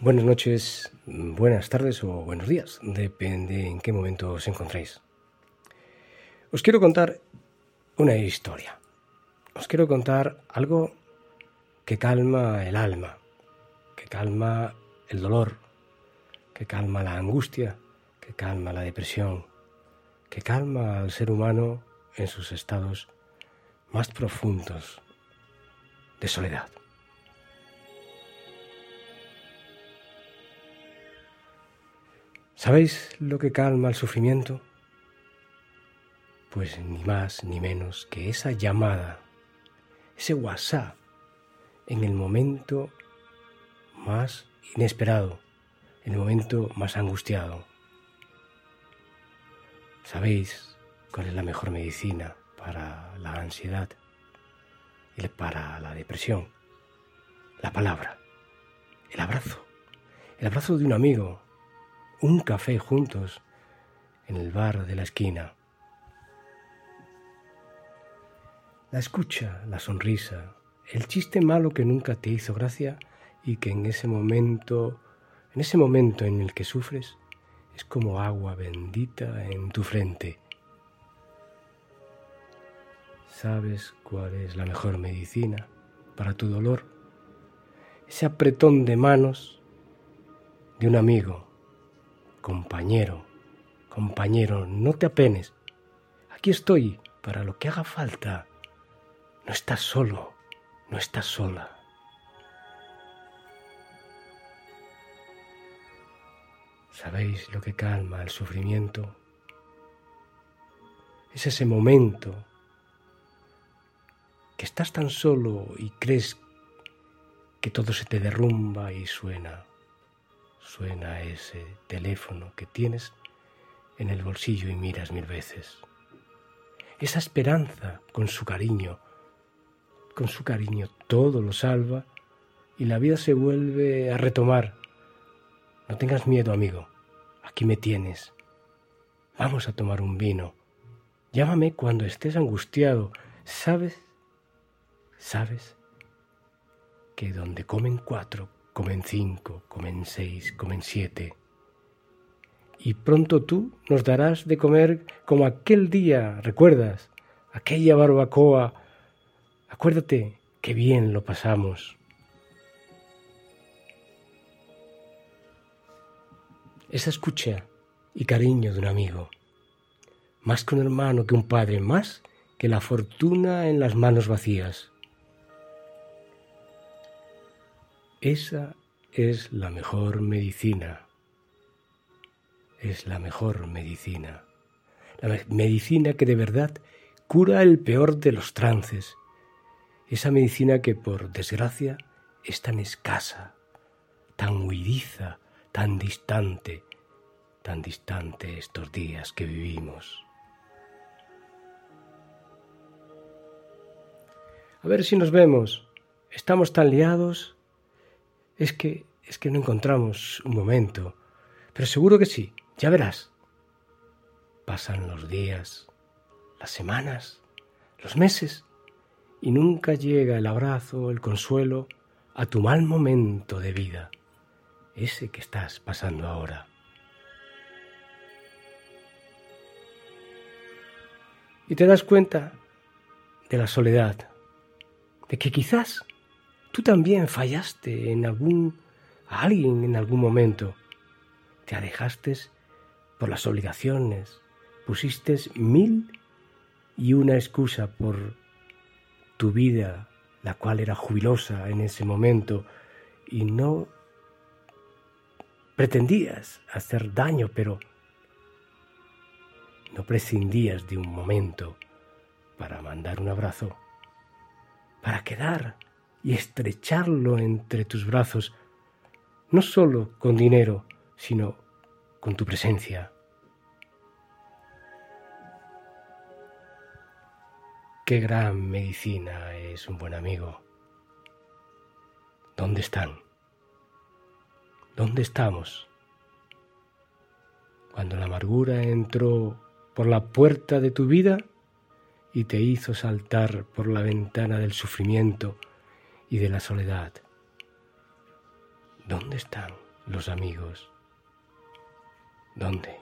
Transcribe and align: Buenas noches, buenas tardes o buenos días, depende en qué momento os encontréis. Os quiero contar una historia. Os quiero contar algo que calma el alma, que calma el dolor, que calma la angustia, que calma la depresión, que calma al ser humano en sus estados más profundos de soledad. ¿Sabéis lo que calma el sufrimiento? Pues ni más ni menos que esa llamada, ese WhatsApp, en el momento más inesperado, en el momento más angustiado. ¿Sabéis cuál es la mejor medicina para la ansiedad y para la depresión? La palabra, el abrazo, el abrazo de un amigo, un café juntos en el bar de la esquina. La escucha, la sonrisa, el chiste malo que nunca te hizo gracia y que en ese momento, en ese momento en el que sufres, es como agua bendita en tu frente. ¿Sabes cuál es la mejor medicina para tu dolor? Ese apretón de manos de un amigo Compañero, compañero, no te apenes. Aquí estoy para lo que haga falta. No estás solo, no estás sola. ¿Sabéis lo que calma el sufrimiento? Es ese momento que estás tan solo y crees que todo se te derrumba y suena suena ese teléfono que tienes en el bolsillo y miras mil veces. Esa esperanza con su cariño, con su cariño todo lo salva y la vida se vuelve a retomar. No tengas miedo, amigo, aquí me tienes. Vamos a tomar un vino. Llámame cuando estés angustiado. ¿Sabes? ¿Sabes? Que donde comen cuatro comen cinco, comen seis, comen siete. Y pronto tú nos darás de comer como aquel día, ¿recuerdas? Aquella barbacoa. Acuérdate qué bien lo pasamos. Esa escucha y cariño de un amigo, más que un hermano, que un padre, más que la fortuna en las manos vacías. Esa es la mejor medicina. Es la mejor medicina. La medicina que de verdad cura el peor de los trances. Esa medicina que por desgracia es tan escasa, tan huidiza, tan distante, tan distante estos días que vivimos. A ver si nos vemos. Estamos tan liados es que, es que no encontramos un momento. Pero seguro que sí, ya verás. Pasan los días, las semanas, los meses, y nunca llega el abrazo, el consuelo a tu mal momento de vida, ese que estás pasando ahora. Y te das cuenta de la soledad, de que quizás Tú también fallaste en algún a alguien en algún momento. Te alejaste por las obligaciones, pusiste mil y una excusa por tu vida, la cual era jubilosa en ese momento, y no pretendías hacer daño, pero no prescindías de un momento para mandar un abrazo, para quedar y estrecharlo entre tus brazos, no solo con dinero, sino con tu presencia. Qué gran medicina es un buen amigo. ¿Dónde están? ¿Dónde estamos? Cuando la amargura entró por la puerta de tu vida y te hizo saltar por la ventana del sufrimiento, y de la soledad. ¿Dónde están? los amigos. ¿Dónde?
Buenas 0.00 0.24
noches, 0.24 0.92
buenas 1.06 1.70
tardes 1.70 2.04
o 2.04 2.22
buenos 2.22 2.46
días, 2.46 2.78
depende 2.82 3.66
en 3.66 3.80
qué 3.80 3.92
momento 3.92 4.30
os 4.30 4.46
encontréis. 4.46 5.00
Os 6.52 6.62
quiero 6.62 6.78
contar 6.78 7.18
una 7.96 8.14
historia. 8.14 8.78
Os 9.56 9.66
quiero 9.66 9.88
contar 9.88 10.40
algo 10.50 10.94
que 11.84 11.98
calma 11.98 12.64
el 12.64 12.76
alma, 12.76 13.18
que 13.96 14.04
calma 14.04 14.76
el 15.08 15.20
dolor, 15.20 15.56
que 16.54 16.64
calma 16.64 17.02
la 17.02 17.16
angustia, 17.16 17.76
que 18.20 18.34
calma 18.34 18.72
la 18.72 18.82
depresión, 18.82 19.46
que 20.30 20.42
calma 20.42 21.00
al 21.00 21.10
ser 21.10 21.28
humano 21.28 21.82
en 22.14 22.28
sus 22.28 22.52
estados 22.52 23.08
más 23.90 24.06
profundos 24.12 25.02
de 26.20 26.28
soledad. 26.28 26.68
¿Sabéis 32.58 33.10
lo 33.20 33.38
que 33.38 33.52
calma 33.52 33.86
el 33.86 33.94
sufrimiento? 33.94 34.60
Pues 36.50 36.76
ni 36.80 37.04
más 37.04 37.44
ni 37.44 37.60
menos 37.60 38.08
que 38.10 38.28
esa 38.28 38.50
llamada, 38.50 39.20
ese 40.16 40.34
WhatsApp, 40.34 40.96
en 41.86 42.02
el 42.02 42.14
momento 42.14 42.90
más 43.94 44.48
inesperado, 44.74 45.38
en 46.04 46.14
el 46.14 46.18
momento 46.18 46.68
más 46.74 46.96
angustiado. 46.96 47.64
¿Sabéis 50.02 50.76
cuál 51.12 51.28
es 51.28 51.34
la 51.34 51.44
mejor 51.44 51.70
medicina 51.70 52.34
para 52.56 53.16
la 53.18 53.34
ansiedad 53.34 53.88
y 55.16 55.28
para 55.28 55.78
la 55.78 55.94
depresión? 55.94 56.48
La 57.62 57.72
palabra, 57.72 58.18
el 59.12 59.20
abrazo, 59.20 59.64
el 60.40 60.48
abrazo 60.48 60.76
de 60.76 60.86
un 60.86 60.92
amigo, 60.92 61.47
un 62.20 62.40
café 62.40 62.78
juntos 62.80 63.40
en 64.26 64.36
el 64.36 64.50
bar 64.50 64.86
de 64.86 64.96
la 64.96 65.04
esquina. 65.04 65.54
La 68.90 68.98
escucha, 68.98 69.64
la 69.68 69.78
sonrisa, 69.78 70.56
el 70.90 71.06
chiste 71.06 71.40
malo 71.40 71.70
que 71.70 71.84
nunca 71.84 72.16
te 72.16 72.30
hizo 72.30 72.54
gracia 72.54 72.98
y 73.44 73.58
que 73.58 73.70
en 73.70 73.86
ese 73.86 74.08
momento, 74.08 74.98
en 75.54 75.60
ese 75.60 75.76
momento 75.76 76.24
en 76.24 76.40
el 76.40 76.54
que 76.54 76.64
sufres, 76.64 77.16
es 77.76 77.84
como 77.84 78.20
agua 78.20 78.56
bendita 78.56 79.44
en 79.44 79.70
tu 79.70 79.84
frente. 79.84 80.40
¿Sabes 83.28 83.94
cuál 84.02 84.34
es 84.34 84.56
la 84.56 84.66
mejor 84.66 84.98
medicina 84.98 85.68
para 86.16 86.32
tu 86.32 86.48
dolor? 86.48 86.84
Ese 88.08 88.26
apretón 88.26 88.84
de 88.84 88.96
manos 88.96 89.62
de 90.80 90.88
un 90.88 90.96
amigo 90.96 91.47
Compañero, 92.40 93.24
compañero, 93.88 94.66
no 94.66 94.92
te 94.92 95.06
apenes. 95.06 95.52
Aquí 96.30 96.50
estoy 96.50 97.00
para 97.20 97.44
lo 97.44 97.58
que 97.58 97.68
haga 97.68 97.84
falta. 97.84 98.46
No 99.46 99.52
estás 99.52 99.80
solo, 99.80 100.34
no 100.88 100.98
estás 100.98 101.26
sola. 101.26 101.76
¿Sabéis 106.92 107.48
lo 107.52 107.60
que 107.60 107.74
calma 107.74 108.22
el 108.22 108.30
sufrimiento? 108.30 109.14
Es 111.34 111.46
ese 111.46 111.64
momento 111.64 112.34
que 114.56 114.64
estás 114.64 114.92
tan 114.92 115.10
solo 115.10 115.74
y 115.76 115.90
crees 115.90 116.36
que 117.60 117.70
todo 117.70 117.92
se 117.92 118.04
te 118.04 118.18
derrumba 118.18 118.92
y 118.92 119.06
suena 119.06 119.67
suena 120.68 121.22
ese 121.22 121.64
teléfono 121.86 122.52
que 122.54 122.66
tienes 122.66 123.14
en 123.96 124.10
el 124.10 124.22
bolsillo 124.22 124.68
y 124.68 124.74
miras 124.74 125.12
mil 125.12 125.24
veces. 125.24 125.78
Esa 127.00 127.18
esperanza 127.18 128.02
con 128.12 128.28
su 128.28 128.44
cariño, 128.44 128.98
con 130.14 130.28
su 130.28 130.44
cariño 130.44 130.88
todo 131.06 131.40
lo 131.40 131.52
salva 131.52 132.04
y 132.76 132.84
la 132.84 132.98
vida 132.98 133.16
se 133.16 133.32
vuelve 133.32 134.12
a 134.12 134.18
retomar. 134.18 134.74
No 135.88 135.96
tengas 135.96 136.26
miedo, 136.26 136.52
amigo, 136.52 136.86
aquí 137.42 137.64
me 137.64 137.76
tienes. 137.76 138.34
Vamos 139.38 139.68
a 139.68 139.72
tomar 139.72 140.02
un 140.02 140.18
vino. 140.18 140.54
Llámame 141.32 141.72
cuando 141.72 142.04
estés 142.04 142.36
angustiado. 142.36 143.12
¿Sabes? 143.44 144.02
¿Sabes? 145.16 145.76
Que 147.16 147.32
donde 147.32 147.64
comen 147.64 147.96
cuatro 147.96 148.50
comen 148.78 149.02
cinco, 149.02 149.64
comen 149.66 150.06
seis, 150.06 150.52
comen 150.52 150.82
siete. 150.82 151.34
Y 152.78 152.94
pronto 152.94 153.42
tú 153.42 153.72
nos 153.88 154.04
darás 154.04 154.46
de 154.46 154.56
comer 154.56 155.04
como 155.24 155.46
aquel 155.46 155.90
día, 155.90 156.40
¿recuerdas? 156.42 157.10
Aquella 157.52 157.96
barbacoa. 157.96 158.74
Acuérdate 159.68 160.38
qué 160.60 160.74
bien 160.74 161.12
lo 161.12 161.24
pasamos. 161.24 161.96
Esa 166.88 167.10
escucha 167.10 167.64
y 168.14 168.26
cariño 168.26 168.72
de 168.72 168.78
un 168.78 168.86
amigo, 168.86 169.28
más 170.42 170.62
que 170.62 170.76
un 170.76 170.82
hermano, 170.82 171.26
que 171.26 171.34
un 171.34 171.48
padre, 171.48 171.80
más 171.80 172.22
que 172.58 172.68
la 172.68 172.80
fortuna 172.80 173.68
en 173.70 173.80
las 173.80 173.96
manos 173.96 174.28
vacías. 174.28 174.92
Esa 178.20 178.74
es 179.12 179.52
la 179.52 179.70
mejor 179.70 180.22
medicina. 180.22 181.06
Es 182.80 183.06
la 183.06 183.20
mejor 183.20 183.68
medicina. 183.68 184.42
La 185.20 185.38
medicina 185.46 186.14
que 186.14 186.26
de 186.26 186.34
verdad 186.34 186.72
cura 187.28 187.62
el 187.62 187.78
peor 187.78 188.16
de 188.16 188.32
los 188.32 188.54
trances. 188.54 189.14
Esa 190.08 190.32
medicina 190.32 190.82
que 190.82 190.96
por 190.96 191.30
desgracia 191.30 191.96
es 192.42 192.60
tan 192.60 192.80
escasa, 192.80 193.54
tan 194.34 194.62
huidiza, 194.62 195.38
tan 195.70 195.96
distante, 195.96 196.82
tan 197.62 197.82
distante 197.82 198.58
estos 198.58 198.90
días 198.90 199.32
que 199.32 199.44
vivimos. 199.44 200.24
A 204.82 204.88
ver 204.88 205.04
si 205.04 205.16
nos 205.16 205.30
vemos. 205.30 205.86
Estamos 206.32 206.72
tan 206.72 206.90
liados 206.90 207.57
es 208.58 208.72
que, 208.72 209.06
es 209.24 209.38
que 209.38 209.50
no 209.50 209.60
encontramos 209.60 210.40
un 210.44 210.54
momento. 210.54 211.14
Pero 211.72 211.86
seguro 211.86 212.18
que 212.18 212.26
sí, 212.26 212.52
ya 212.76 212.90
verás. 212.90 213.30
Pasan 214.66 215.08
los 215.08 215.28
días, 215.28 215.86
las 216.60 216.70
semanas, 216.70 217.40
los 218.02 218.16
meses, 218.16 218.64
y 219.40 219.52
nunca 219.52 219.94
llega 219.94 220.36
el 220.36 220.46
abrazo, 220.46 221.10
el 221.10 221.20
consuelo 221.20 221.86
a 222.34 222.46
tu 222.46 222.60
mal 222.60 222.82
momento 222.82 223.60
de 223.60 223.72
vida, 223.72 224.10
ese 224.94 225.28
que 225.28 225.40
estás 225.40 225.80
pasando 225.80 226.26
ahora. 226.26 226.66
Y 231.68 231.74
te 231.76 231.86
das 231.86 232.02
cuenta 232.02 232.52
de 233.48 233.58
la 233.58 233.66
soledad, 233.66 234.30
de 235.28 235.38
que 235.38 235.52
quizás 235.52 236.04
Tú 236.72 236.82
también 236.82 237.28
fallaste 237.28 238.12
en 238.12 238.26
algún 238.26 238.78
a 239.28 239.42
alguien 239.42 239.84
en 239.84 239.96
algún 239.96 240.20
momento. 240.20 240.74
Te 241.64 241.76
alejaste 241.76 242.36
por 243.18 243.28
las 243.28 243.46
obligaciones, 243.46 244.40
pusiste 244.86 245.36
mil 245.54 246.10
y 246.96 247.12
una 247.12 247.34
excusa 247.34 247.88
por 247.88 248.34
tu 249.36 249.52
vida, 249.52 250.08
la 250.42 250.54
cual 250.54 250.80
era 250.80 250.94
jubilosa 250.94 251.68
en 251.68 251.80
ese 251.80 252.04
momento, 252.04 252.64
y 253.26 253.44
no 253.44 253.86
pretendías 255.76 256.60
hacer 256.72 257.12
daño, 257.12 257.50
pero 257.54 257.78
no 259.94 260.04
prescindías 260.04 260.86
de 260.88 260.96
un 260.96 261.08
momento 261.08 261.76
para 262.56 262.80
mandar 262.82 263.20
un 263.20 263.28
abrazo, 263.28 263.76
para 265.02 265.22
quedar 265.22 265.76
y 266.22 266.34
estrecharlo 266.34 267.38
entre 267.38 267.84
tus 267.84 268.06
brazos, 268.06 268.54
no 269.50 269.62
solo 269.62 270.10
con 270.18 270.36
dinero, 270.36 270.84
sino 271.16 271.56
con 272.20 272.36
tu 272.36 272.44
presencia. 272.44 273.12
Qué 278.04 278.20
gran 278.20 278.70
medicina 278.70 279.54
es 279.54 279.86
un 279.88 279.98
buen 279.98 280.14
amigo. 280.14 280.62
¿Dónde 282.56 282.80
están? 282.80 283.20
¿Dónde 284.96 285.22
estamos? 285.22 285.88
Cuando 287.92 288.16
la 288.16 288.24
amargura 288.24 288.82
entró 288.82 289.60
por 289.94 290.06
la 290.06 290.24
puerta 290.24 290.80
de 290.80 290.90
tu 290.90 291.06
vida 291.06 291.38
y 292.32 292.44
te 292.44 292.60
hizo 292.60 292.94
saltar 292.94 293.64
por 293.64 293.88
la 293.88 294.02
ventana 294.02 294.58
del 294.58 294.72
sufrimiento, 294.72 295.56
y 296.30 296.38
de 296.38 296.48
la 296.48 296.60
soledad. 296.60 297.12
¿Dónde 299.06 299.36
están? 299.36 299.72
los 300.08 300.28
amigos. 300.28 300.90
¿Dónde? 302.56 302.98